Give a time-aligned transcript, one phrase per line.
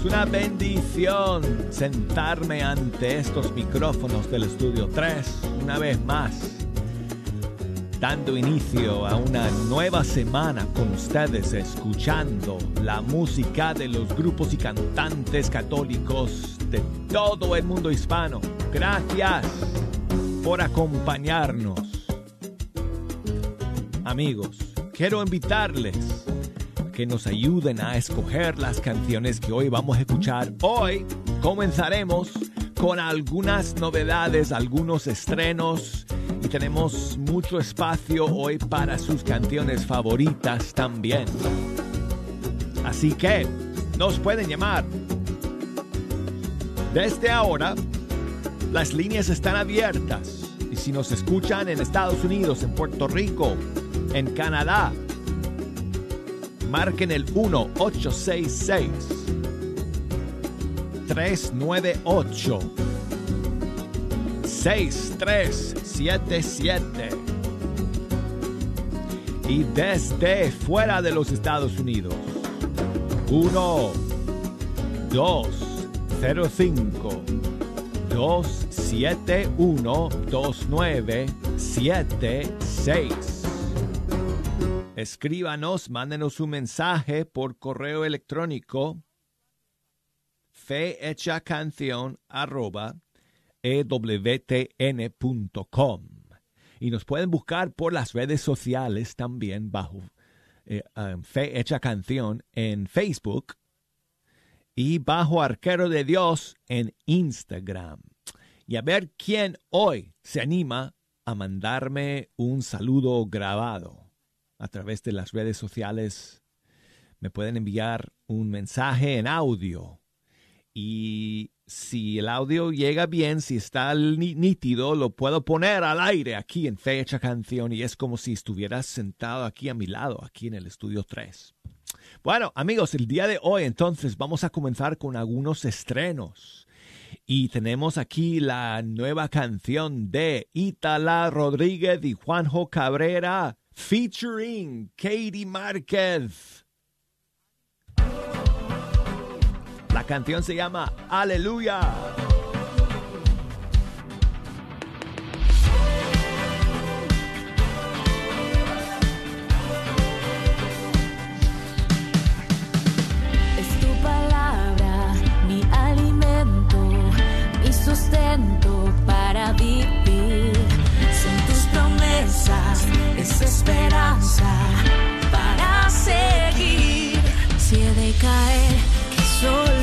[0.00, 6.56] es una bendición sentarme ante estos micrófonos del estudio 3 una vez más,
[7.98, 14.56] dando inicio a una nueva semana con ustedes, escuchando la música de los grupos y
[14.56, 16.80] cantantes católicos de
[17.12, 18.40] todo el mundo hispano.
[18.72, 19.44] Gracias
[20.42, 22.06] por acompañarnos.
[24.04, 24.56] Amigos,
[24.94, 26.24] quiero invitarles
[27.00, 30.52] que nos ayuden a escoger las canciones que hoy vamos a escuchar.
[30.60, 31.06] Hoy
[31.40, 32.30] comenzaremos
[32.78, 36.06] con algunas novedades, algunos estrenos
[36.44, 41.24] y tenemos mucho espacio hoy para sus canciones favoritas también.
[42.84, 43.46] Así que
[43.96, 44.84] nos pueden llamar.
[46.92, 47.76] Desde ahora,
[48.74, 53.56] las líneas están abiertas y si nos escuchan en Estados Unidos, en Puerto Rico,
[54.12, 54.92] en Canadá,
[56.70, 58.88] marquen el 1-866
[61.08, 62.60] 398
[64.44, 67.08] 6377
[69.48, 72.14] y desde fuera de los Estados Unidos.
[73.30, 73.92] 1
[75.10, 75.48] 2
[76.20, 77.22] 05
[78.10, 83.29] 271 2976
[85.00, 89.02] Escríbanos, mándenos un mensaje por correo electrónico
[90.50, 93.00] fehechacanción arroba
[93.62, 94.48] ewtn.com
[96.80, 100.02] y nos pueden buscar por las redes sociales también bajo
[100.66, 103.54] eh, um, Fe Hecha Canción en Facebook
[104.74, 108.02] y bajo Arquero de Dios en Instagram.
[108.66, 110.94] Y a ver quién hoy se anima
[111.24, 114.09] a mandarme un saludo grabado
[114.60, 116.42] a través de las redes sociales.
[117.18, 120.00] Me pueden enviar un mensaje en audio.
[120.72, 126.66] Y si el audio llega bien, si está nítido, lo puedo poner al aire aquí
[126.66, 130.54] en Fecha Canción y es como si estuvieras sentado aquí a mi lado, aquí en
[130.54, 131.54] el estudio 3.
[132.22, 136.66] Bueno, amigos, el día de hoy entonces vamos a comenzar con algunos estrenos.
[137.26, 146.64] Y tenemos aquí la nueva canción de Itala Rodríguez y Juanjo Cabrera featuring Katie Márquez.
[149.92, 151.80] La canción se llama Aleluya.
[163.58, 165.14] Es tu palabra,
[165.48, 166.78] mi alimento,
[167.64, 169.99] mi sustento para vivir.
[173.16, 174.50] Es esperanza
[175.30, 177.20] para seguir.
[177.58, 178.76] Si he de caer,
[179.14, 179.79] que solo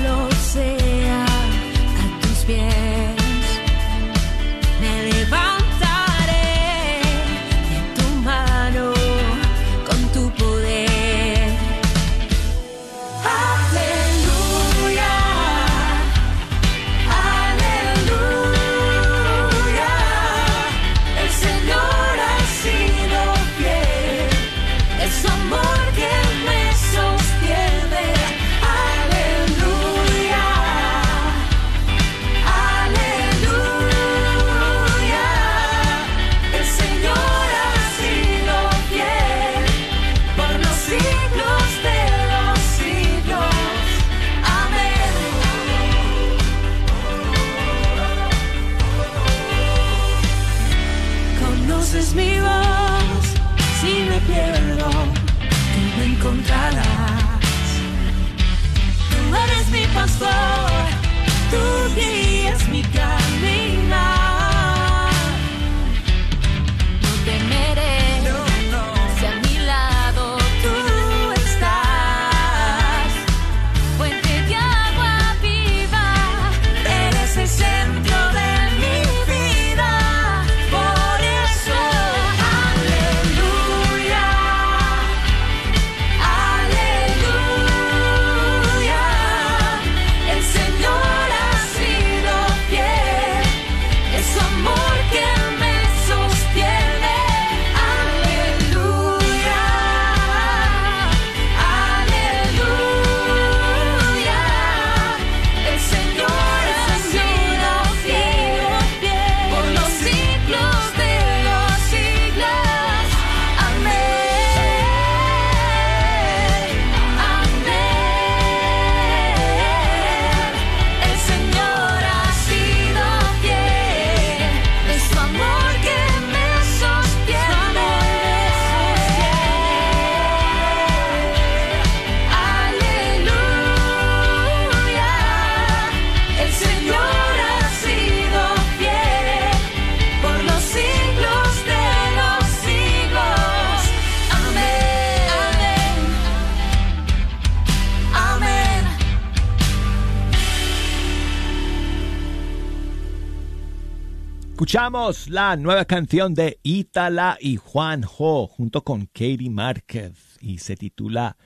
[154.68, 161.38] Escuchamos la nueva canción de Itala y Juanjo junto con Katie Márquez y se titula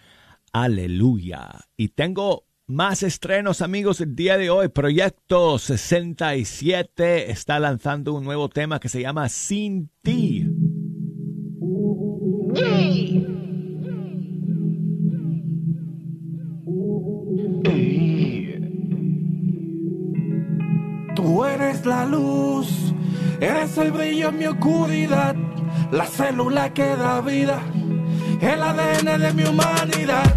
[0.51, 1.51] Aleluya.
[1.77, 4.69] Y tengo más estrenos amigos el día de hoy.
[4.69, 10.47] Proyecto 67 está lanzando un nuevo tema que se llama Sin ti.
[21.15, 22.91] Tú eres la luz
[23.41, 25.35] Eres el brillo en mi oscuridad,
[25.89, 27.59] la célula que da vida,
[28.39, 30.35] el ADN de mi humanidad.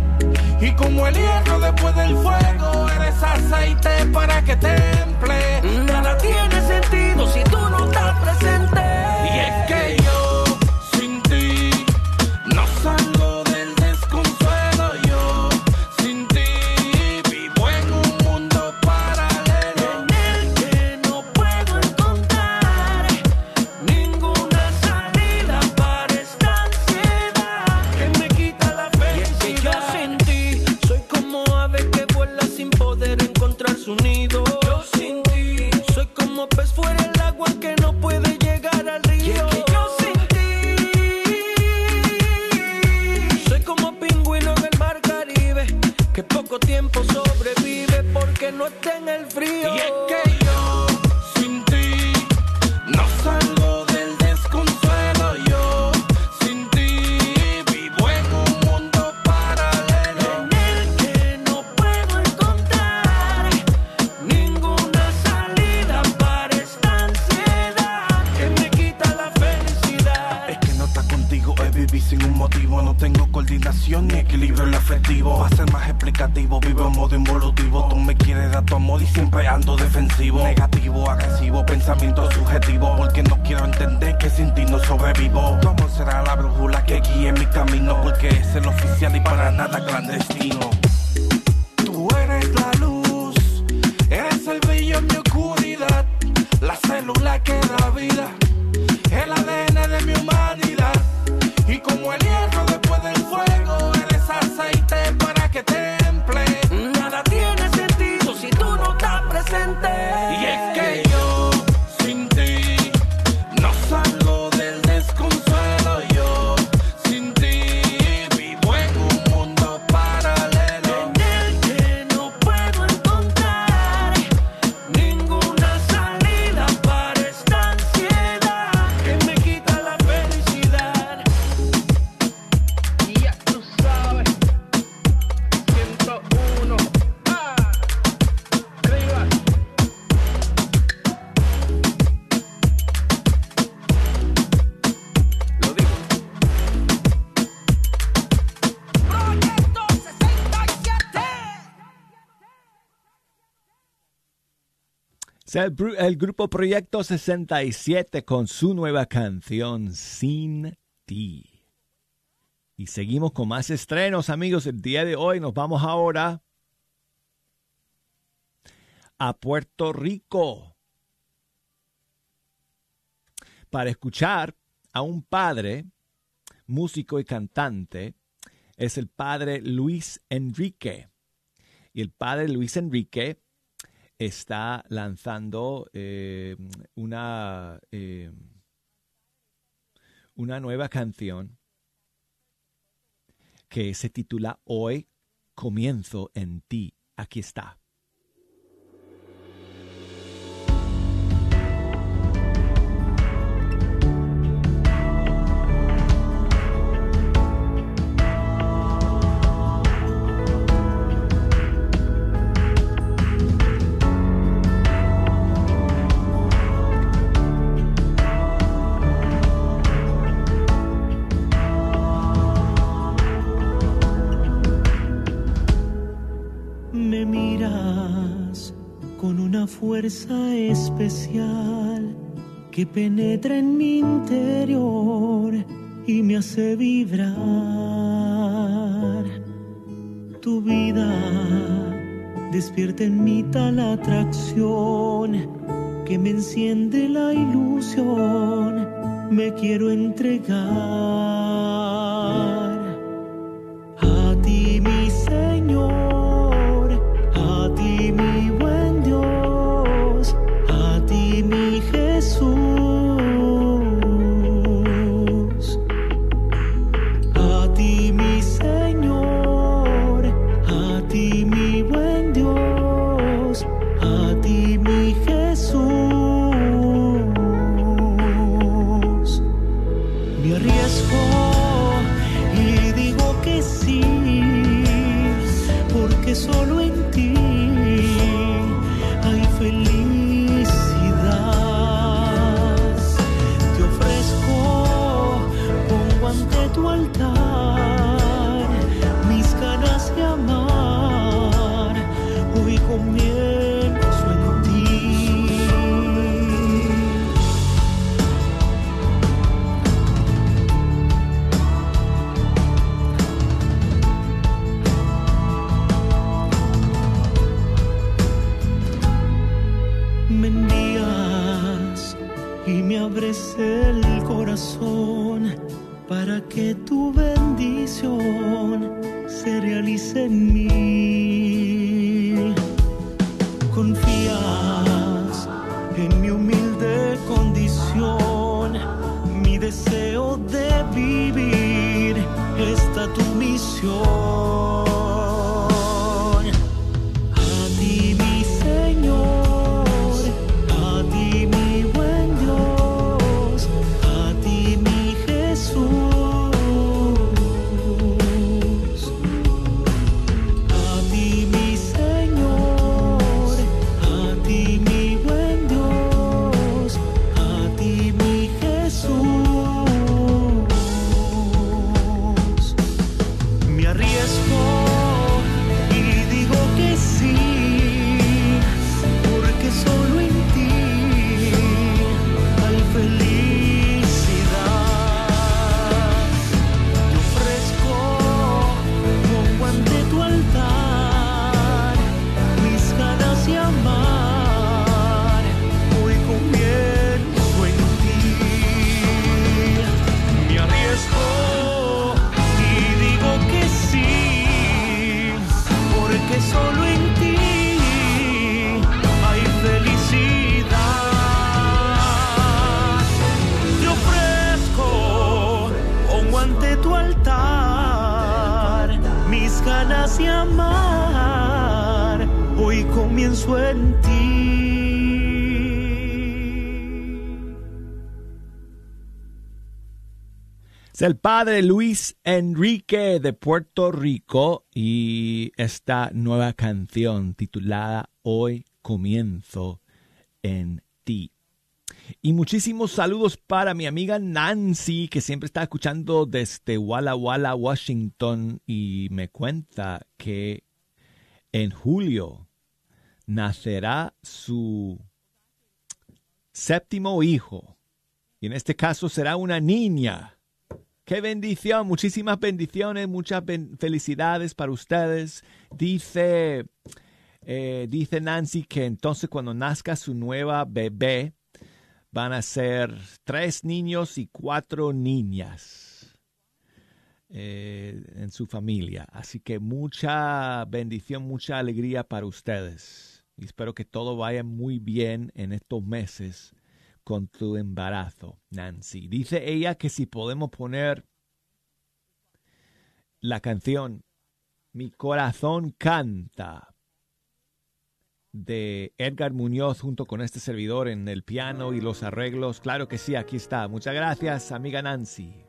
[0.58, 5.60] Y como el hierro después del fuego, eres aceite para que temple.
[5.84, 8.93] Nada tiene sentido si tú no estás presente.
[33.86, 34.63] Unidos.
[155.54, 161.62] El, grupo Proyecto 67 con su nueva canción Sin ti.
[162.76, 164.66] Y seguimos con más estrenos, amigos.
[164.66, 166.42] El día de hoy nos vamos ahora
[169.16, 170.76] a Puerto Rico
[173.70, 174.56] para escuchar
[174.92, 175.84] a un padre,
[176.66, 178.16] músico y cantante.
[178.76, 181.10] Es el padre Luis Enrique.
[181.92, 183.43] Y el padre Luis Enrique
[184.26, 186.56] está lanzando eh,
[186.94, 188.30] una, eh,
[190.34, 191.58] una nueva canción
[193.68, 195.08] que se titula Hoy
[195.54, 196.94] comienzo en ti.
[197.16, 197.83] Aquí está.
[230.06, 232.14] Especial
[232.70, 235.54] que penetra en mi interior
[236.06, 237.34] y me hace vibrar.
[240.42, 241.08] Tu vida
[242.52, 245.48] despierta en mí tal atracción
[246.04, 248.86] que me enciende la ilusión.
[249.30, 250.54] Me quiero entregar.
[431.04, 439.82] El padre Luis Enrique de Puerto Rico y esta nueva canción titulada Hoy comienzo
[440.42, 441.30] en ti.
[442.22, 448.62] Y muchísimos saludos para mi amiga Nancy, que siempre está escuchando desde Walla Walla, Washington,
[448.66, 450.64] y me cuenta que
[451.52, 452.48] en julio
[453.26, 454.98] nacerá su
[456.52, 457.76] séptimo hijo.
[458.40, 460.33] Y en este caso será una niña.
[461.04, 463.42] Qué bendición, muchísimas bendiciones, muchas
[463.78, 465.44] felicidades para ustedes.
[465.70, 466.64] Dice,
[467.42, 471.34] eh, dice Nancy que entonces cuando nazca su nueva bebé
[472.10, 476.16] van a ser tres niños y cuatro niñas
[477.28, 479.06] eh, en su familia.
[479.12, 483.26] Así que mucha bendición, mucha alegría para ustedes.
[483.36, 486.54] Y espero que todo vaya muy bien en estos meses
[487.04, 489.06] con tu embarazo, Nancy.
[489.08, 491.06] Dice ella que si podemos poner
[493.20, 494.04] la canción
[494.72, 496.74] Mi corazón canta
[498.32, 502.60] de Edgar Muñoz junto con este servidor en el piano y los arreglos.
[502.60, 503.68] Claro que sí, aquí está.
[503.68, 505.46] Muchas gracias, amiga Nancy.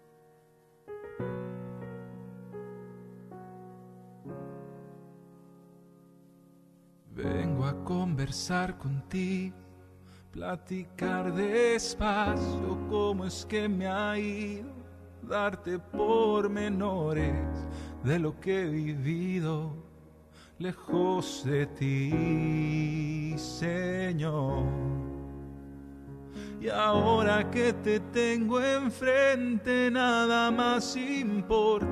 [7.10, 9.56] Vengo a conversar contigo,
[10.36, 14.70] platicar despacio cómo es que me ha ido,
[15.24, 17.34] darte pormenores
[18.04, 19.74] de lo que he vivido
[20.60, 24.66] lejos de ti, Señor.
[26.60, 31.88] Y ahora que te tengo enfrente, nada más importa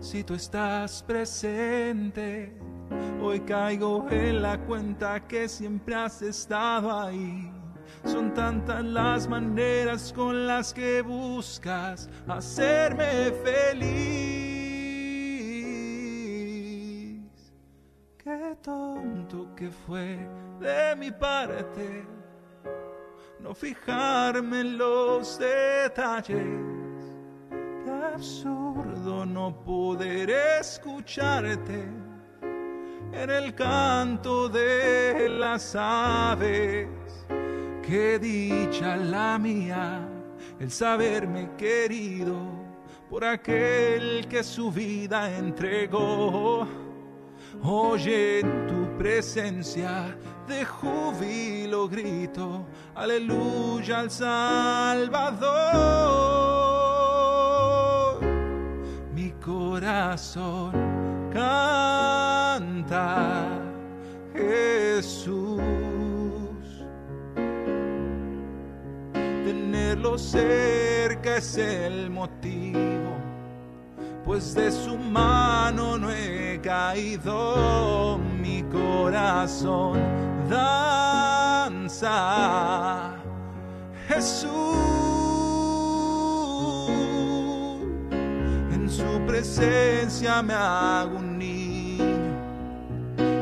[0.00, 2.56] si tú estás presente.
[3.20, 7.53] Hoy caigo en la cuenta que siempre has estado ahí.
[8.04, 13.94] Son tantas las maneras con las que buscas hacerme feliz.
[18.18, 20.18] Qué tonto que fue
[20.60, 22.14] de mi parte
[23.44, 26.46] no fijarme en los detalles.
[27.84, 31.86] Qué absurdo no poder escucharte
[33.12, 36.88] en el canto de las aves.
[37.86, 40.08] Qué dicha la mía
[40.58, 42.34] el saberme querido
[43.10, 46.66] por aquel que su vida entregó.
[47.62, 50.16] Hoy en tu presencia
[50.48, 52.64] de júbilo grito,
[52.94, 55.44] aleluya al Salvador.
[59.14, 60.72] Mi corazón
[61.30, 63.46] canta
[64.34, 65.33] Jesús.
[70.16, 73.14] Cerca es el motivo
[74.24, 80.00] pues de su mano no he caído, mi corazón
[80.48, 82.06] danza.
[84.08, 84.50] Jesús,
[88.72, 92.04] en su presencia me hago un niño,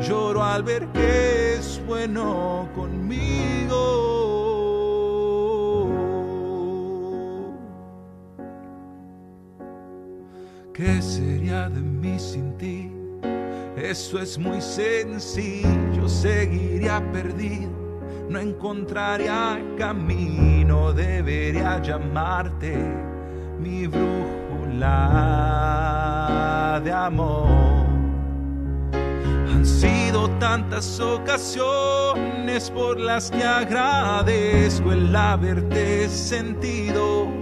[0.03, 4.12] lloro al ver que es bueno conmigo.
[10.83, 12.91] ¿Qué sería de mí sin ti?
[13.77, 17.71] Eso es muy sencillo, seguiría perdido,
[18.29, 22.77] no encontraría camino, debería llamarte
[23.61, 24.91] mi brújula
[26.83, 27.87] de amor.
[29.53, 37.42] Han sido tantas ocasiones por las que agradezco el haberte sentido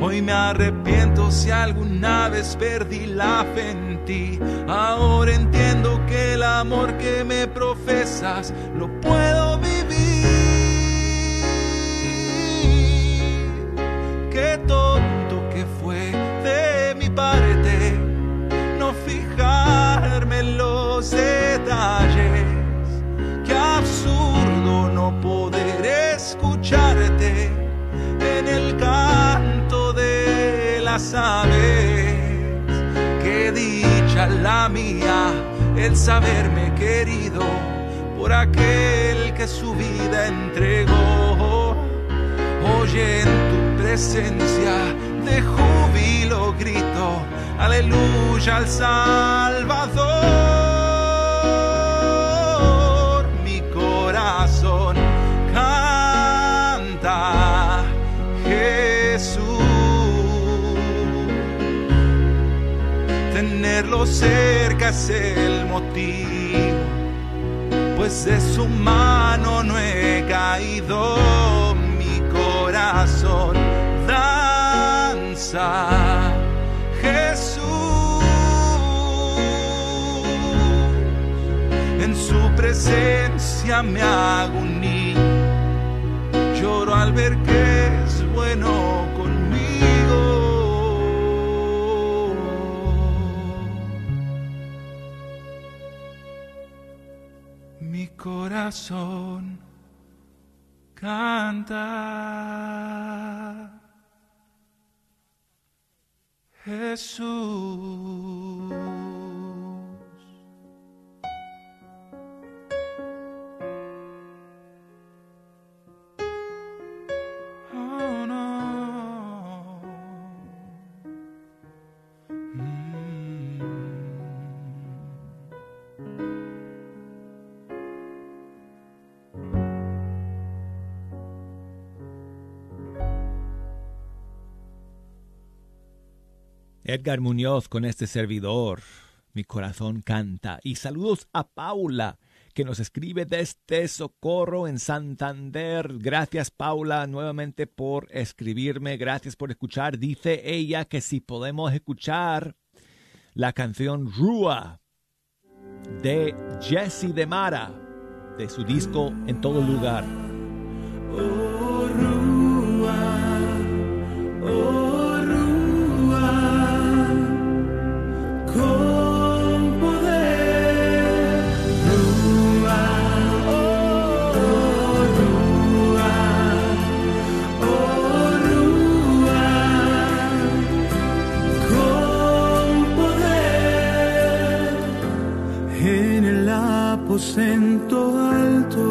[0.00, 4.38] Hoy me arrepiento si alguna vez perdí la fe en ti.
[4.68, 10.26] Ahora entiendo que el amor que me profesas lo puedo vivir.
[14.30, 16.12] Qué tonto que fue
[16.44, 17.98] de mi parte
[18.78, 22.44] no fijarme en los detalles.
[23.46, 27.15] Qué absurdo no poder escucharte
[31.14, 32.14] aves.
[33.22, 35.32] Qué dicha la mía
[35.76, 37.42] el saberme querido
[38.16, 41.76] por aquel que su vida entregó.
[42.64, 44.74] Hoy en tu presencia
[45.24, 47.22] de júbilo grito,
[47.58, 50.45] aleluya al Salvador.
[63.96, 66.76] Tenerlo cerca es el motivo,
[67.96, 71.74] pues de su mano no he caído.
[71.98, 73.56] Mi corazón
[74.06, 75.88] danza
[77.00, 77.62] Jesús.
[81.98, 84.76] En su presencia me hago un
[86.60, 89.05] lloro al ver que es bueno
[98.26, 99.56] corazón
[100.96, 101.78] canta.
[106.64, 108.16] Jesús.
[136.88, 138.80] Edgar Muñoz con este servidor.
[139.32, 140.60] Mi corazón canta.
[140.62, 142.18] Y saludos a Paula,
[142.54, 145.98] que nos escribe desde Socorro en Santander.
[145.98, 148.96] Gracias, Paula, nuevamente por escribirme.
[148.98, 149.98] Gracias por escuchar.
[149.98, 152.54] Dice ella que si podemos escuchar
[153.34, 154.80] la canción Rúa
[156.02, 157.74] de Jesse de Mara,
[158.38, 160.04] de su disco En todo lugar.
[188.18, 188.84] Alto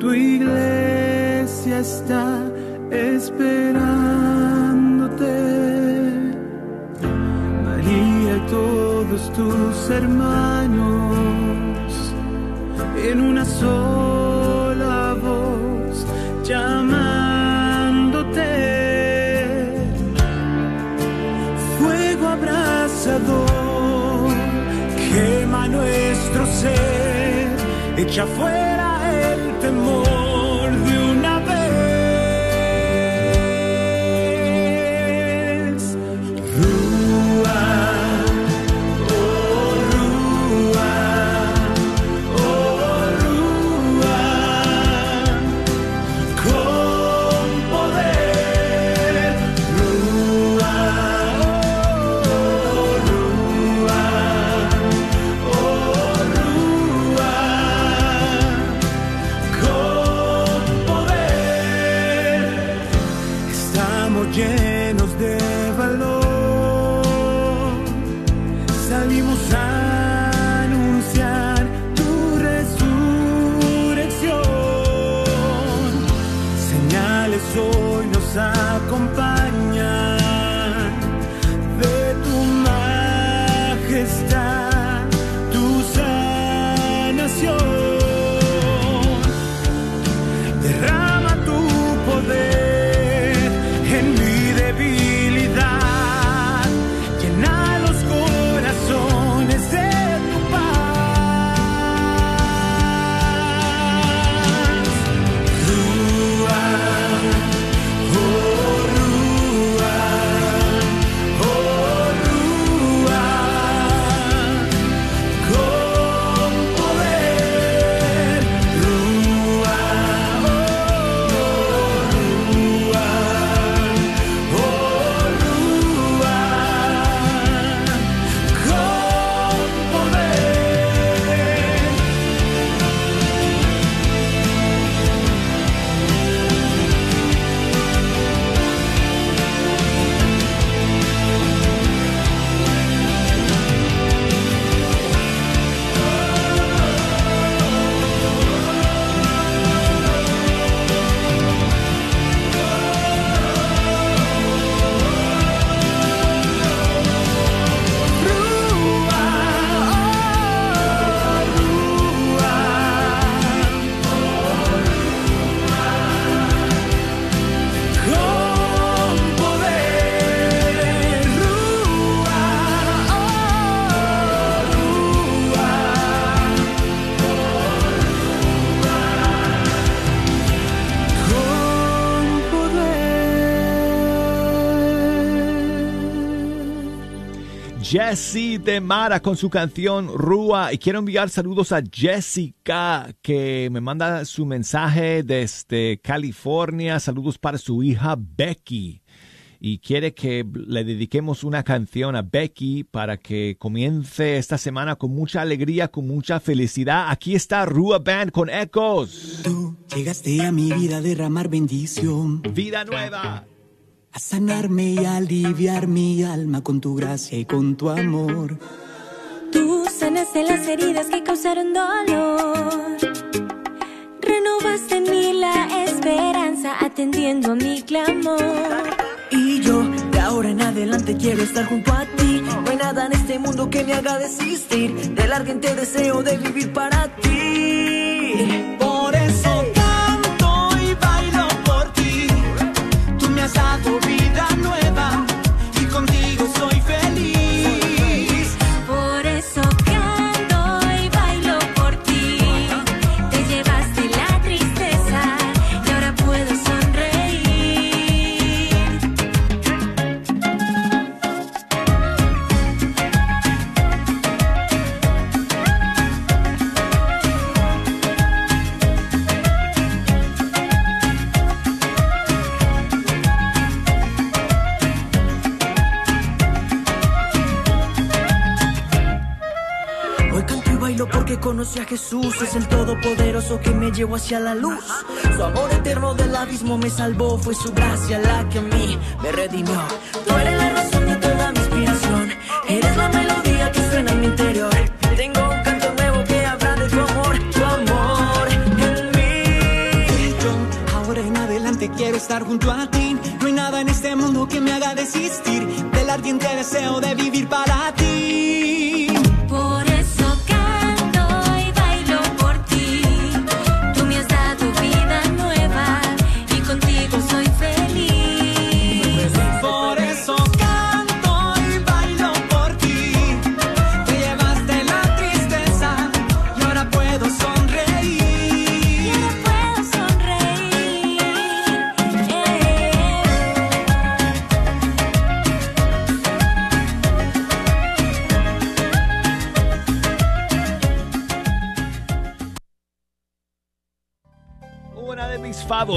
[0.00, 2.42] tu iglesia está
[2.90, 3.62] esperándote.
[7.64, 11.14] María todos tus hermanos
[12.96, 14.11] en una sola
[26.62, 27.48] ser,
[27.96, 28.91] echa fuera
[78.34, 79.31] nos acompañan
[187.82, 190.72] Jesse de Mara con su canción Rúa.
[190.72, 197.00] Y quiero enviar saludos a Jessica, que me manda su mensaje desde California.
[197.00, 199.02] Saludos para su hija Becky.
[199.60, 205.14] Y quiere que le dediquemos una canción a Becky para que comience esta semana con
[205.14, 207.10] mucha alegría, con mucha felicidad.
[207.10, 209.40] Aquí está Rúa Band con Ecos.
[209.44, 213.44] Tú llegaste a mi vida a derramar bendición, Vida nueva.
[214.12, 218.58] A sanarme y aliviar mi alma con tu gracia y con tu amor.
[219.50, 222.96] Tú sanaste las heridas que causaron dolor.
[224.20, 228.82] Renovaste en mí la esperanza atendiendo a mi clamor.
[229.30, 232.42] Y yo de ahora en adelante quiero estar junto a ti.
[232.64, 236.72] No hay nada en este mundo que me haga desistir del ardiente deseo de vivir
[236.72, 238.71] para ti.
[243.42, 244.51] Tú me
[281.42, 284.84] conocí a Jesús, es el todopoderoso que me llevó hacia la luz.
[285.36, 289.32] Su amor eterno del abismo me salvó, fue su gracia la que a mí me
[289.32, 289.82] redimió.
[290.26, 292.30] Tú eres la razón de toda mi inspiración,
[292.68, 294.72] eres la melodía que suena en mi interior.
[295.16, 300.34] Tengo un canto nuevo que habla de tu amor, tu amor en mí.
[300.42, 303.16] Yo ahora en adelante quiero estar junto a ti.
[303.40, 307.48] No hay nada en este mundo que me haga desistir del ardiente deseo de vivir
[307.48, 309.31] para ti.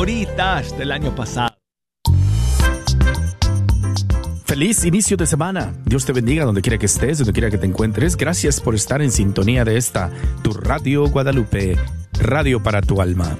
[0.05, 1.55] Del año pasado.
[4.45, 5.73] Feliz inicio de semana.
[5.85, 8.15] Dios te bendiga donde quiera que estés, donde quiera que te encuentres.
[8.15, 10.11] Gracias por estar en sintonía de esta,
[10.43, 11.75] tu Radio Guadalupe,
[12.19, 13.35] radio para tu alma.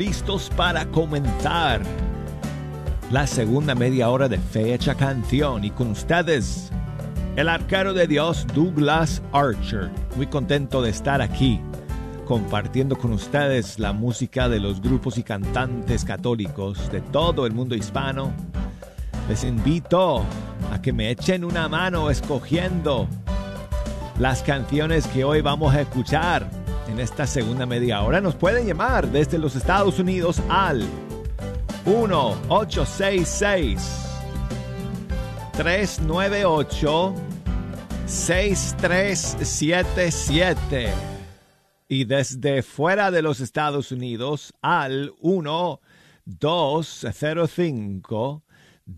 [0.00, 1.82] Listos para comenzar
[3.10, 6.70] la segunda media hora de Fecha Canción y con ustedes
[7.36, 9.90] el arquero de Dios Douglas Archer.
[10.16, 11.60] Muy contento de estar aquí
[12.24, 17.74] compartiendo con ustedes la música de los grupos y cantantes católicos de todo el mundo
[17.74, 18.32] hispano.
[19.28, 20.24] Les invito
[20.72, 23.06] a que me echen una mano escogiendo
[24.18, 26.59] las canciones que hoy vamos a escuchar
[26.90, 28.20] en esta segunda media hora.
[28.20, 30.86] Nos pueden llamar desde los Estados Unidos al
[31.86, 33.78] 1-866
[35.52, 37.14] 398
[38.06, 40.92] 6377
[41.88, 45.80] Y desde fuera de los Estados Unidos al 1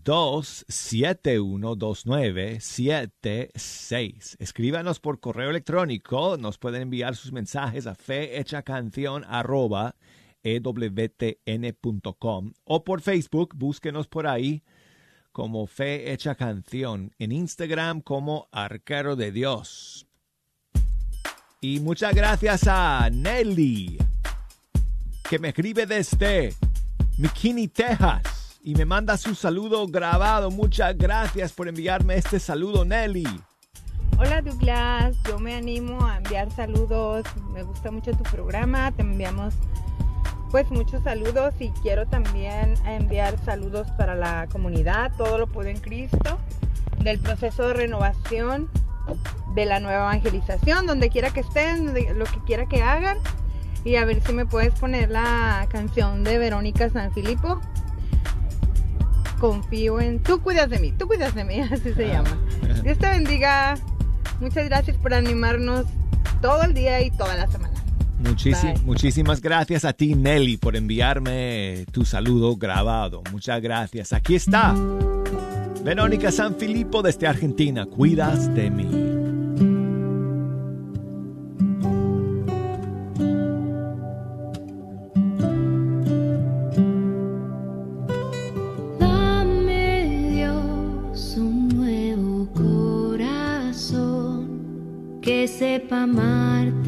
[0.01, 4.37] 205 271 2976.
[4.39, 6.37] Escríbanos por correo electrónico.
[6.37, 9.95] Nos pueden enviar sus mensajes a fehechacanción arroba
[10.43, 13.55] ewtn.com o por Facebook.
[13.55, 14.63] Búsquenos por ahí
[15.31, 17.13] como Fe Hecha Canción.
[17.19, 20.07] En Instagram como Arquero de Dios.
[21.61, 23.97] Y muchas gracias a Nelly,
[25.29, 26.53] que me escribe desde
[27.17, 30.49] McKinney, Texas y me manda su saludo grabado.
[30.49, 33.27] Muchas gracias por enviarme este saludo, Nelly.
[34.17, 37.25] Hola Douglas, yo me animo a enviar saludos.
[37.51, 38.91] Me gusta mucho tu programa.
[38.93, 39.53] Te enviamos
[40.49, 45.11] pues muchos saludos y quiero también enviar saludos para la comunidad.
[45.17, 46.39] Todo lo puedo en Cristo.
[46.99, 48.69] Del proceso de renovación
[49.55, 53.17] de la nueva evangelización, donde quiera que estén, lo que quiera que hagan.
[53.83, 57.59] Y a ver si me puedes poner la canción de Verónica San Filipo
[59.43, 62.39] confío en tú cuidas de mí, tú cuidas de mí, así se llama.
[62.81, 63.75] Dios te bendiga.
[64.39, 65.85] Muchas gracias por animarnos
[66.41, 67.73] todo el día y toda la semana.
[68.85, 73.21] muchísimas gracias a ti, Nelly, por enviarme tu saludo grabado.
[73.33, 74.13] Muchas gracias.
[74.13, 74.73] Aquí está.
[75.83, 77.85] Verónica San Filipo desde Argentina.
[77.85, 79.22] Cuidas de mí.
[95.89, 96.82] Verónica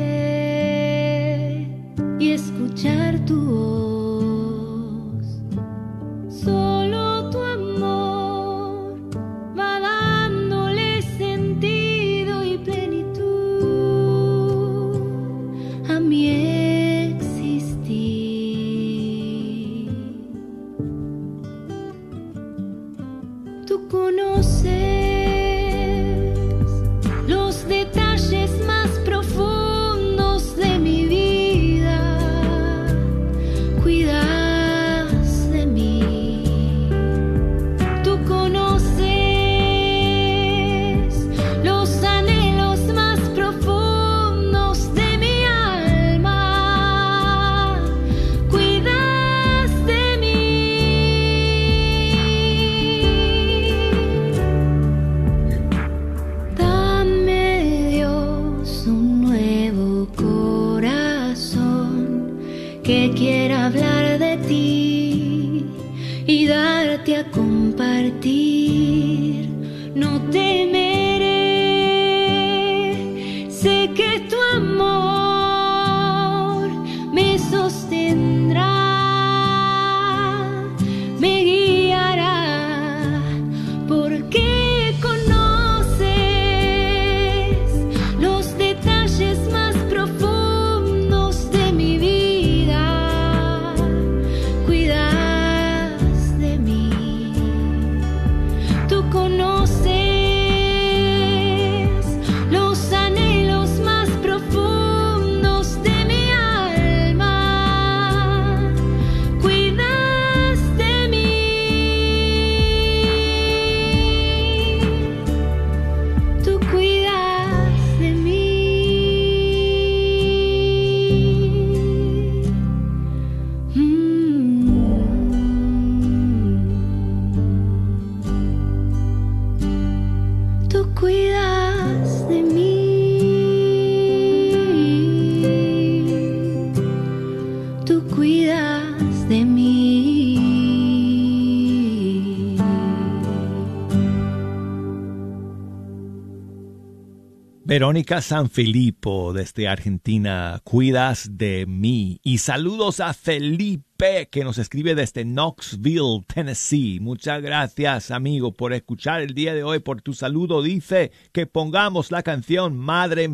[148.03, 152.19] San Filipo desde Argentina, cuidas de mí.
[152.23, 156.99] Y saludos a Felipe que nos escribe desde Knoxville, Tennessee.
[156.99, 160.61] Muchas gracias amigo por escuchar el día de hoy, por tu saludo.
[160.61, 163.29] Dice que pongamos la canción Madre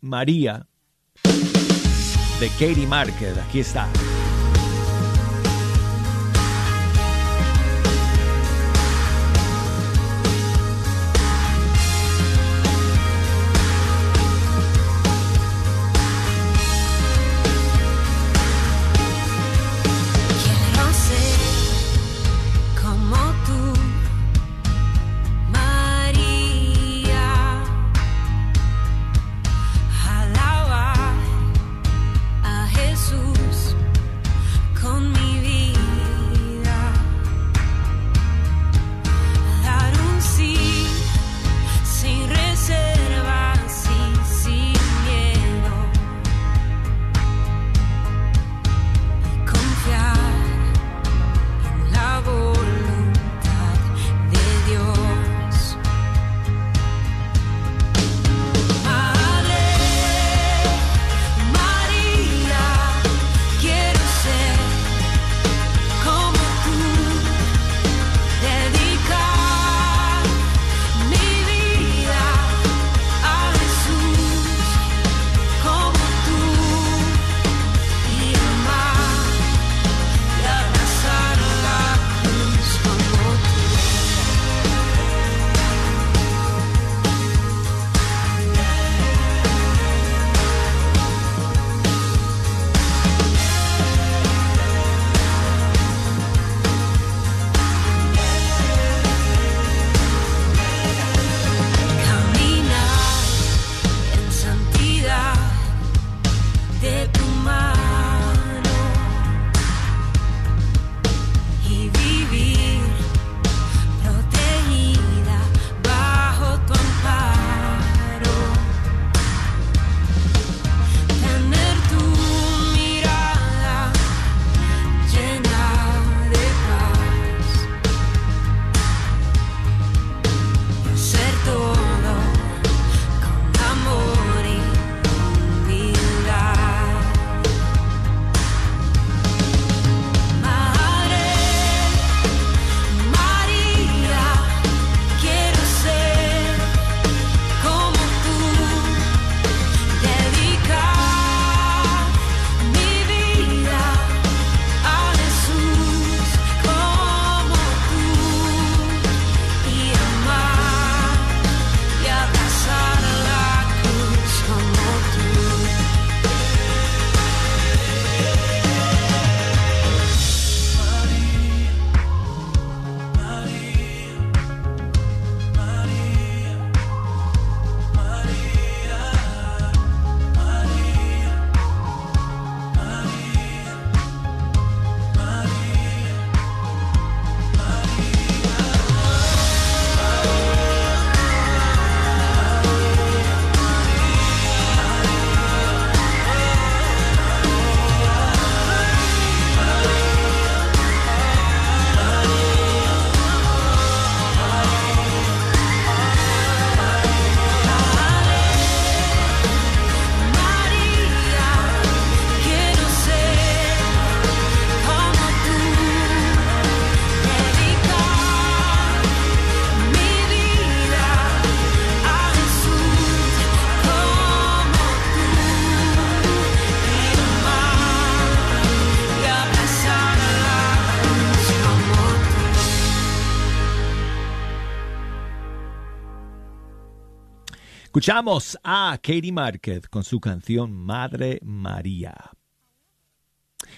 [0.00, 0.66] María
[1.22, 3.38] de Katie Márquez.
[3.38, 3.88] Aquí está.
[238.02, 242.32] Escuchamos a Katie Márquez con su canción Madre María.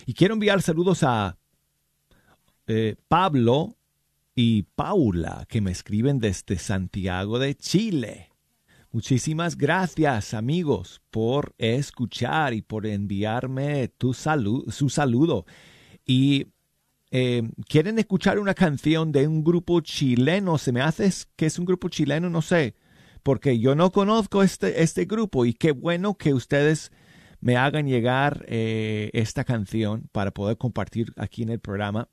[0.07, 1.37] Y quiero enviar saludos a
[2.67, 3.77] eh, Pablo
[4.35, 8.31] y Paula que me escriben desde Santiago de Chile.
[8.93, 15.45] Muchísimas gracias amigos por escuchar y por enviarme tu su saludo.
[16.07, 16.47] Y
[17.11, 20.57] eh, quieren escuchar una canción de un grupo chileno.
[20.57, 22.75] Se me hace que es un grupo chileno, no sé,
[23.25, 26.93] porque yo no conozco este, este grupo y qué bueno que ustedes
[27.41, 32.09] me hagan llegar eh, esta canción para poder compartir aquí en el programa.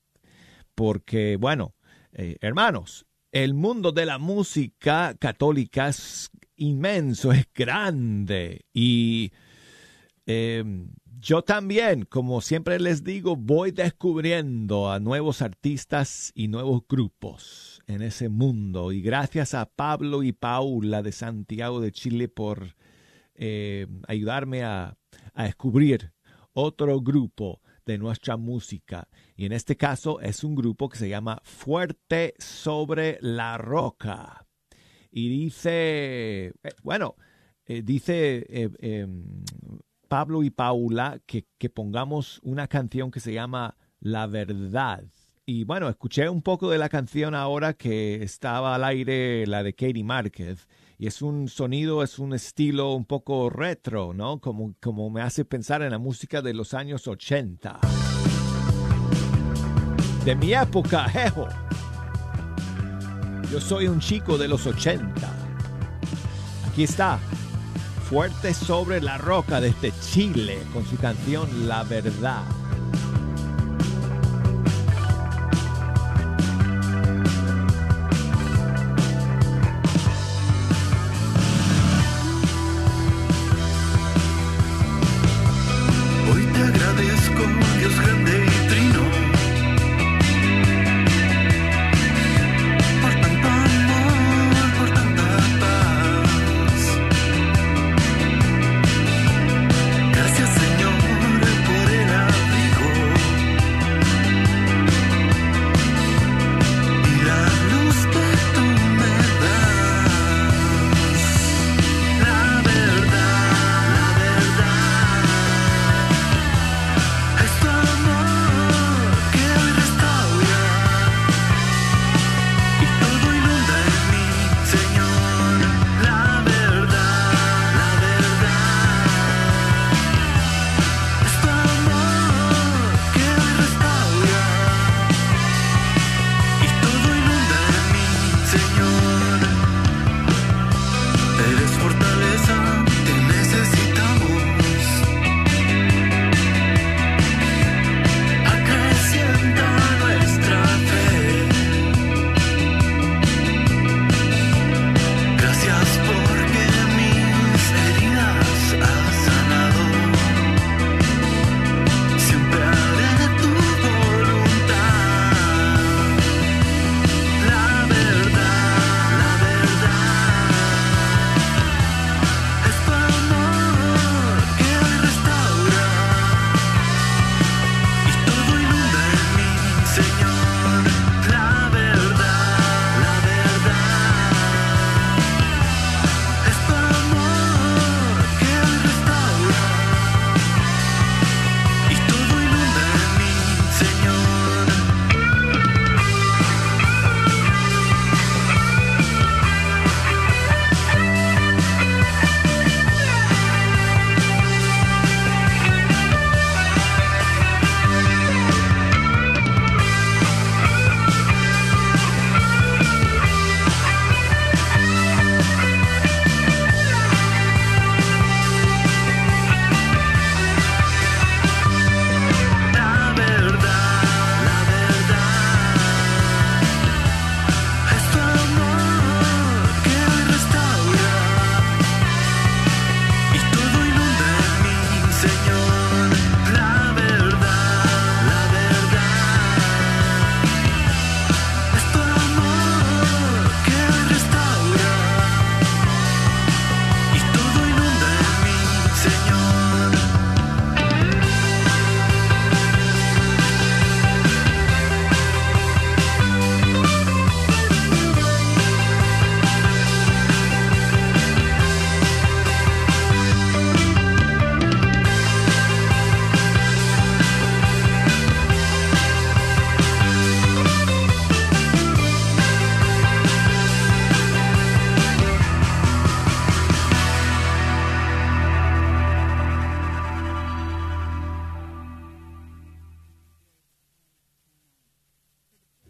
[0.73, 1.75] Porque, bueno,
[2.13, 8.65] eh, hermanos, el mundo de la música católica es inmenso, es grande.
[8.73, 9.33] Y
[10.25, 17.70] em, yo también, como siempre les digo, voy descubriendo a nuevos artistas y nuevos grupos
[17.87, 18.91] en ese mundo.
[18.91, 22.75] Y gracias a Pablo y Paula de Santiago de Chile por
[23.35, 24.97] eh, ayudarme a,
[25.33, 26.13] a descubrir
[26.53, 29.07] otro grupo de nuestra música.
[29.35, 34.45] Y en este caso es un grupo que se llama Fuerte sobre la Roca
[35.11, 36.53] y dice, eh,
[36.83, 37.15] bueno,
[37.65, 39.43] eh, dice em,
[40.07, 45.03] Pablo y Paula que, que pongamos una canción que se llama La Verdad.
[45.53, 49.73] Y bueno, escuché un poco de la canción ahora que estaba al aire, la de
[49.73, 50.69] Katie Márquez.
[50.97, 54.39] Y es un sonido, es un estilo un poco retro, ¿no?
[54.39, 57.81] Como, como me hace pensar en la música de los años 80.
[60.23, 61.49] De mi época, jejo.
[63.51, 65.11] Yo soy un chico de los 80.
[66.71, 67.19] Aquí está,
[68.09, 72.60] fuerte sobre la roca desde Chile con su canción La Verdad.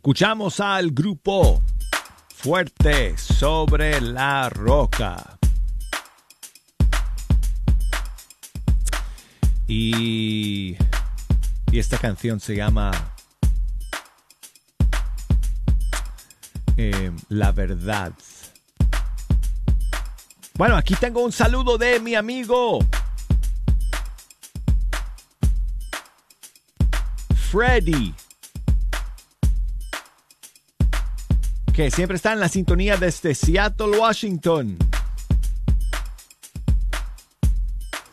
[0.01, 1.61] Escuchamos al grupo
[2.33, 5.37] Fuerte sobre la Roca.
[9.67, 10.75] Y,
[11.71, 13.13] y esta canción se llama
[16.77, 18.11] eh, La Verdad.
[20.55, 22.79] Bueno, aquí tengo un saludo de mi amigo
[27.51, 28.15] Freddy.
[31.73, 34.77] Que siempre está en la sintonía desde Seattle, Washington.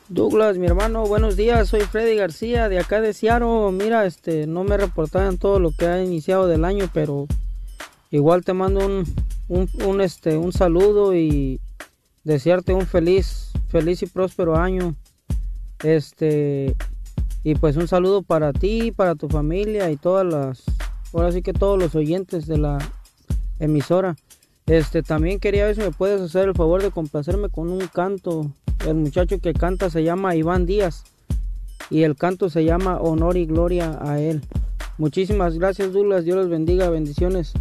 [0.09, 1.69] Douglas, mi hermano, buenos días.
[1.69, 3.73] Soy Freddy García de acá de Seattle.
[3.73, 7.27] Mira, este, no me reportaban todo lo que ha iniciado del año, pero
[8.13, 9.05] igual te mando un,
[9.49, 11.61] un, un, este, un saludo y
[12.23, 14.95] desearte un feliz, feliz y próspero año.
[15.83, 16.77] Este,
[17.43, 20.63] y pues un saludo para ti, para tu familia y todas las,
[21.13, 22.79] ahora sí que todos los oyentes de la
[23.59, 24.17] emisora.
[24.67, 28.53] Este, también quería ver si me puedes hacer el favor de complacerme con un canto.
[28.87, 31.05] El muchacho que canta se llama Iván Díaz
[31.91, 34.43] y el canto se llama Honor y Gloria a él.
[34.99, 36.25] Muchísimas gracias, Douglas.
[36.25, 36.91] Dios los bendiga.
[36.91, 37.55] Bendiciones.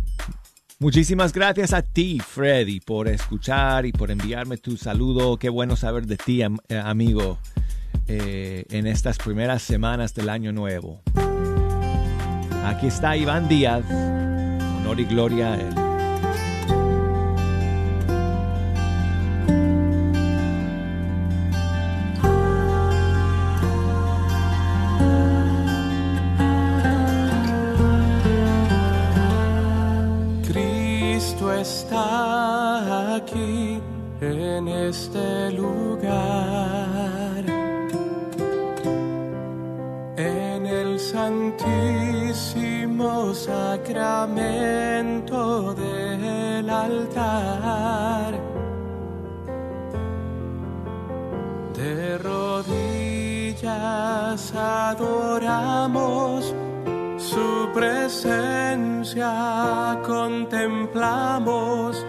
[0.80, 5.38] Muchísimas gracias a ti, Freddy, por escuchar y por enviarme tu saludo.
[5.38, 7.40] Qué bueno saber de ti, eh, amigo,
[8.08, 11.02] eh, en estas primeras semanas del año nuevo.
[12.64, 13.86] Aquí está Iván Díaz.
[13.90, 15.87] Honor y gloria a él.
[31.28, 33.82] Cristo está aquí
[34.22, 37.44] en este lugar,
[40.16, 41.66] en el santísimo
[43.34, 44.54] sacramento
[45.74, 48.40] del altar.
[51.76, 53.66] De rodillas
[54.56, 56.56] adoramos
[57.30, 59.32] su presencia
[60.06, 62.06] contemplamos,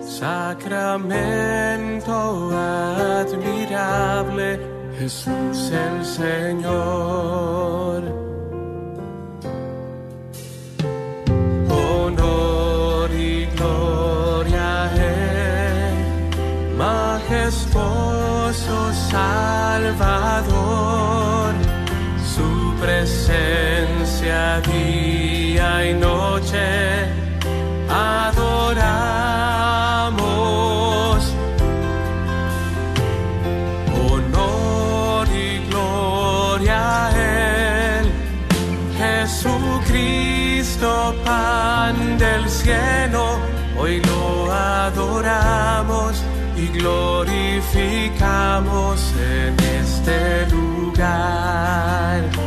[0.00, 2.12] sacramento
[3.18, 4.60] admirable,
[4.98, 8.02] Jesús el Señor.
[11.68, 14.90] Honor y gloria
[16.76, 20.82] majestuoso Salvador
[22.34, 23.81] su presencia
[24.60, 27.06] día y noche
[27.88, 28.42] adoramos.
[34.10, 37.10] Honor y gloria a
[38.00, 38.06] Él,
[38.98, 40.90] Jesucristo,
[41.24, 43.38] pan del cielo,
[43.78, 46.22] hoy lo adoramos
[46.56, 52.41] y glorificamos en este lugar.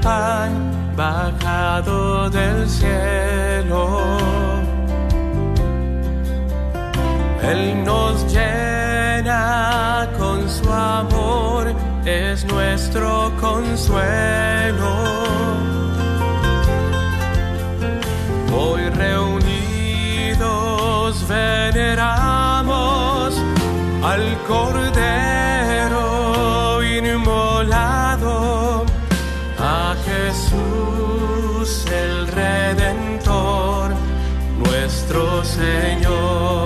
[0.00, 4.06] Pan bajado del cielo.
[7.42, 11.74] Él nos llena con su amor,
[12.04, 14.92] es nuestro consuelo.
[18.54, 19.52] Hoy reunidos
[21.28, 22.62] veneramos
[24.02, 24.91] al Cordero
[35.62, 36.61] Señor.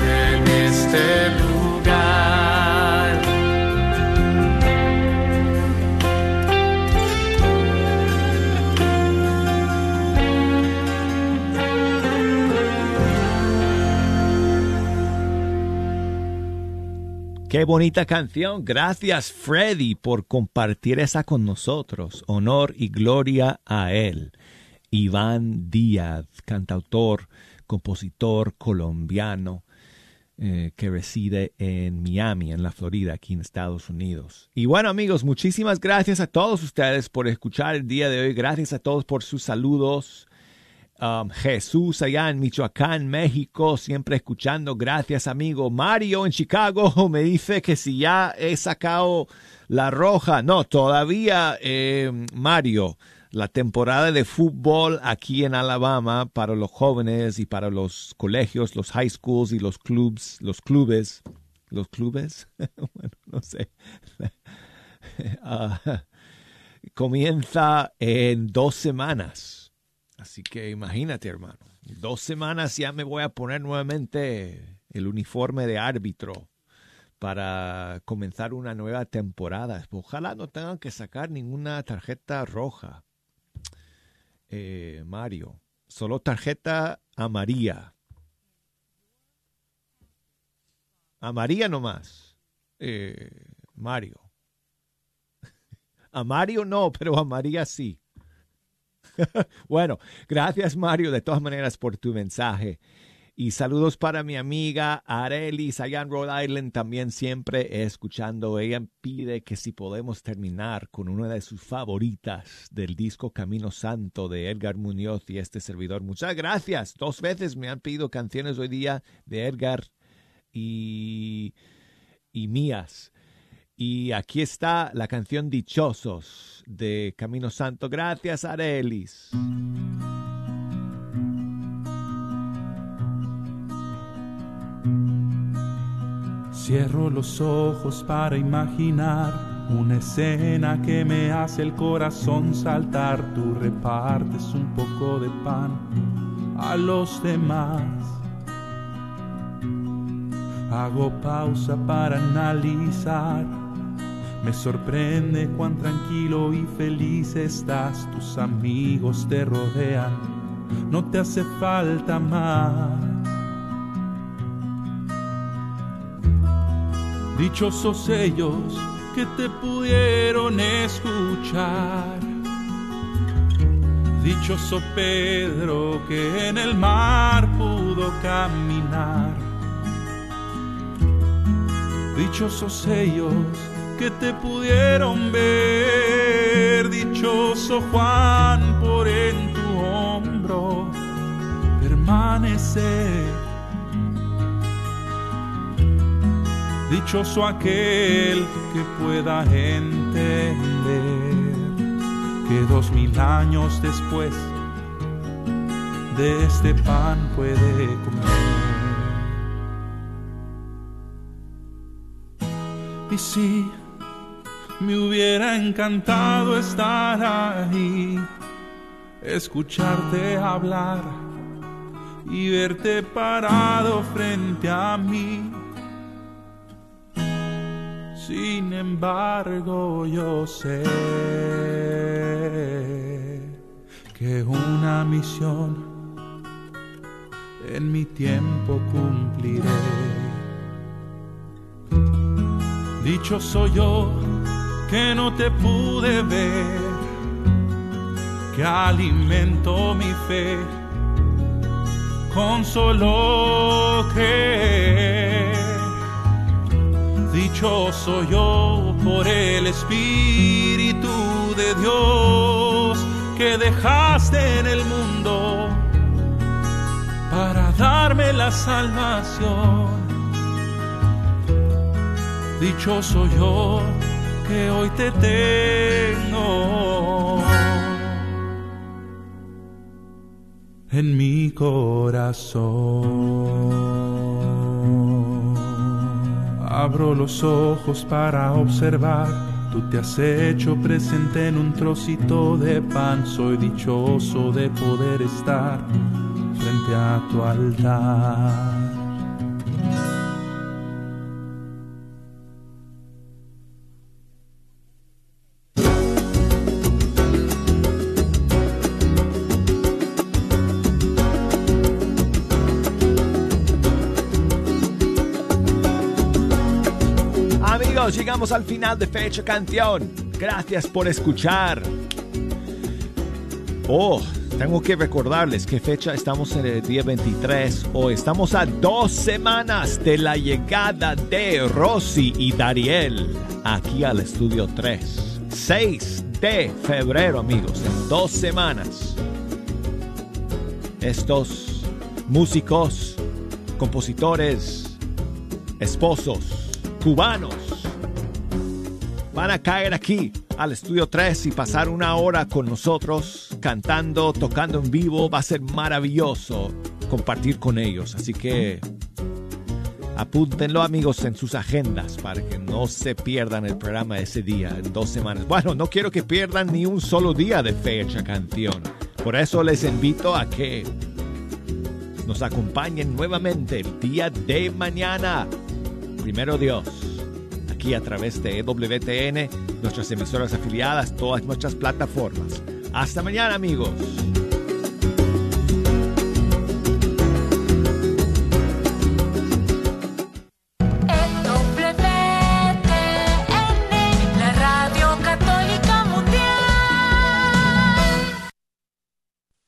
[0.00, 1.62] En este lugar.
[17.52, 18.64] Qué bonita canción.
[18.64, 22.24] Gracias Freddy por compartir esa con nosotros.
[22.26, 24.32] Honor y gloria a él.
[24.90, 27.28] Iván Díaz, cantautor,
[27.72, 29.64] compositor colombiano
[30.36, 34.50] eh, que reside en Miami, en la Florida, aquí en Estados Unidos.
[34.54, 38.34] Y bueno amigos, muchísimas gracias a todos ustedes por escuchar el día de hoy.
[38.34, 40.28] Gracias a todos por sus saludos.
[41.00, 44.76] Um, Jesús allá en Michoacán, México, siempre escuchando.
[44.76, 45.70] Gracias, amigo.
[45.70, 49.28] Mario en Chicago me dice que si ya he sacado
[49.68, 50.42] la roja.
[50.42, 52.98] No, todavía, eh, Mario.
[53.32, 58.92] La temporada de fútbol aquí en Alabama para los jóvenes y para los colegios, los
[58.92, 61.22] high schools y los clubs, los clubes,
[61.70, 63.70] los clubes, bueno, no sé.
[65.42, 66.04] Ah,
[66.94, 69.72] comienza en dos semanas.
[70.18, 71.58] Así que imagínate, hermano.
[71.82, 76.50] Dos semanas ya me voy a poner nuevamente el uniforme de árbitro
[77.18, 79.86] para comenzar una nueva temporada.
[79.90, 83.04] Ojalá no tengan que sacar ninguna tarjeta roja.
[84.54, 87.94] Eh, Mario, solo tarjeta amarilla.
[91.20, 92.36] Amarilla nomás.
[92.78, 94.20] Eh, Mario.
[96.12, 97.98] A Mario no, pero a María sí.
[99.68, 99.98] bueno,
[100.28, 102.78] gracias Mario de todas maneras por tu mensaje.
[103.42, 108.60] Y saludos para mi amiga Arelis allá en Rhode Island, también siempre escuchando.
[108.60, 114.28] Ella pide que si podemos terminar con una de sus favoritas del disco Camino Santo
[114.28, 116.02] de Edgar Muñoz y este servidor.
[116.02, 116.94] Muchas gracias.
[116.96, 119.90] Dos veces me han pedido canciones hoy día de Edgar
[120.52, 121.52] y,
[122.30, 123.10] y mías.
[123.74, 127.88] Y aquí está la canción Dichosos de Camino Santo.
[127.88, 129.32] Gracias, Arelis.
[136.64, 143.34] Cierro los ojos para imaginar una escena que me hace el corazón saltar.
[143.34, 145.72] Tú repartes un poco de pan
[146.56, 147.82] a los demás.
[150.70, 153.44] Hago pausa para analizar.
[154.44, 158.08] Me sorprende cuán tranquilo y feliz estás.
[158.12, 160.12] Tus amigos te rodean.
[160.92, 163.31] No te hace falta más.
[167.42, 168.72] Dichosos ellos
[169.16, 172.20] que te pudieron escuchar.
[174.22, 179.34] Dichoso Pedro que en el mar pudo caminar.
[182.16, 183.34] Dichosos ellos
[183.98, 186.88] que te pudieron ver.
[186.90, 190.88] Dichoso Juan por en tu hombro
[191.80, 193.41] permanecer.
[196.92, 200.54] Dichoso aquel que pueda entender
[202.46, 204.34] que dos mil años después
[206.18, 208.28] de este pan puede comer.
[213.10, 213.72] Y si
[214.80, 218.22] me hubiera encantado estar ahí,
[219.22, 221.00] escucharte hablar
[222.30, 225.61] y verte parado frente a mí.
[228.26, 230.84] Sin embargo, yo sé
[234.16, 235.76] que una misión
[237.68, 239.62] en mi tiempo cumpliré.
[243.02, 244.08] Dicho soy yo
[244.88, 246.80] que no te pude ver,
[248.54, 250.58] que alimento mi fe
[252.32, 253.82] con solo.
[257.32, 261.08] Dichoso yo por el Espíritu
[261.56, 262.98] de Dios
[263.38, 265.68] que dejaste en el mundo
[267.30, 269.86] para darme la salvación.
[272.60, 273.80] Dichoso yo
[274.46, 276.42] que hoy te tengo
[280.90, 282.52] en mi corazón.
[286.72, 289.28] Abro los ojos para observar,
[289.70, 295.78] tú te has hecho presente en un trocito de pan, soy dichoso de poder estar
[296.56, 299.01] frente a tu altar.
[318.10, 320.10] Llegamos al final de Fecha Canción.
[320.36, 321.80] Gracias por escuchar.
[323.88, 324.20] Oh,
[324.58, 327.86] tengo que recordarles qué fecha estamos en el día 23.
[327.92, 334.66] Hoy estamos a dos semanas de la llegada de Rosy y Dariel aquí al estudio
[334.66, 335.40] 3.
[335.50, 339.14] 6 de febrero, amigos, en dos semanas.
[341.00, 341.82] Estos
[342.28, 343.14] músicos,
[343.78, 344.98] compositores,
[345.78, 346.72] esposos,
[347.02, 347.61] cubanos,
[349.42, 354.78] van a caer aquí al estudio 3 y pasar una hora con nosotros cantando, tocando
[354.78, 355.28] en vivo.
[355.28, 356.70] Va a ser maravilloso
[357.10, 358.14] compartir con ellos.
[358.14, 358.78] Así que
[360.16, 364.92] apúntenlo amigos en sus agendas para que no se pierdan el programa ese día en
[364.92, 365.48] dos semanas.
[365.48, 368.80] Bueno, no quiero que pierdan ni un solo día de fecha canción.
[369.24, 370.84] Por eso les invito a que
[372.28, 375.48] nos acompañen nuevamente el día de mañana.
[376.22, 377.11] Primero Dios
[377.82, 379.50] aquí a través de EWTN,
[379.82, 382.62] nuestras emisoras afiliadas, todas nuestras plataformas.
[382.92, 383.90] Hasta mañana amigos.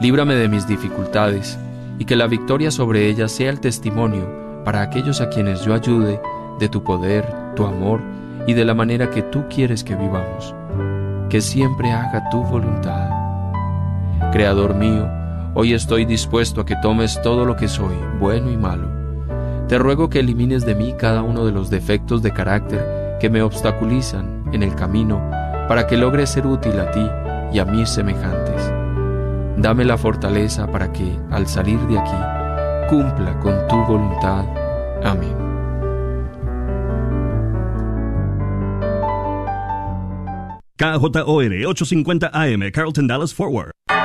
[0.01, 1.59] Líbrame de mis dificultades,
[1.99, 4.27] y que la victoria sobre ellas sea el testimonio
[4.65, 6.21] para aquellos a quienes yo ayude
[6.59, 8.01] de tu poder, tu amor
[8.49, 10.55] y de la manera que tú quieres que vivamos.
[11.31, 13.11] Que siempre haga tu voluntad.
[14.33, 15.09] Creador mío,
[15.59, 18.91] Hoy estoy dispuesto a que tomes todo lo que soy, bueno y malo.
[19.69, 23.41] Te ruego que elimines de mí cada uno de los defectos de carácter que me
[23.41, 25.19] obstaculizan en el camino
[25.67, 27.09] para que logre ser útil a ti
[27.55, 28.71] y a mis semejantes.
[29.57, 34.45] Dame la fortaleza para que, al salir de aquí, cumpla con tu voluntad.
[35.03, 35.35] Amén.
[40.77, 43.71] KJOR 850 AM, Carlton Dallas Forward.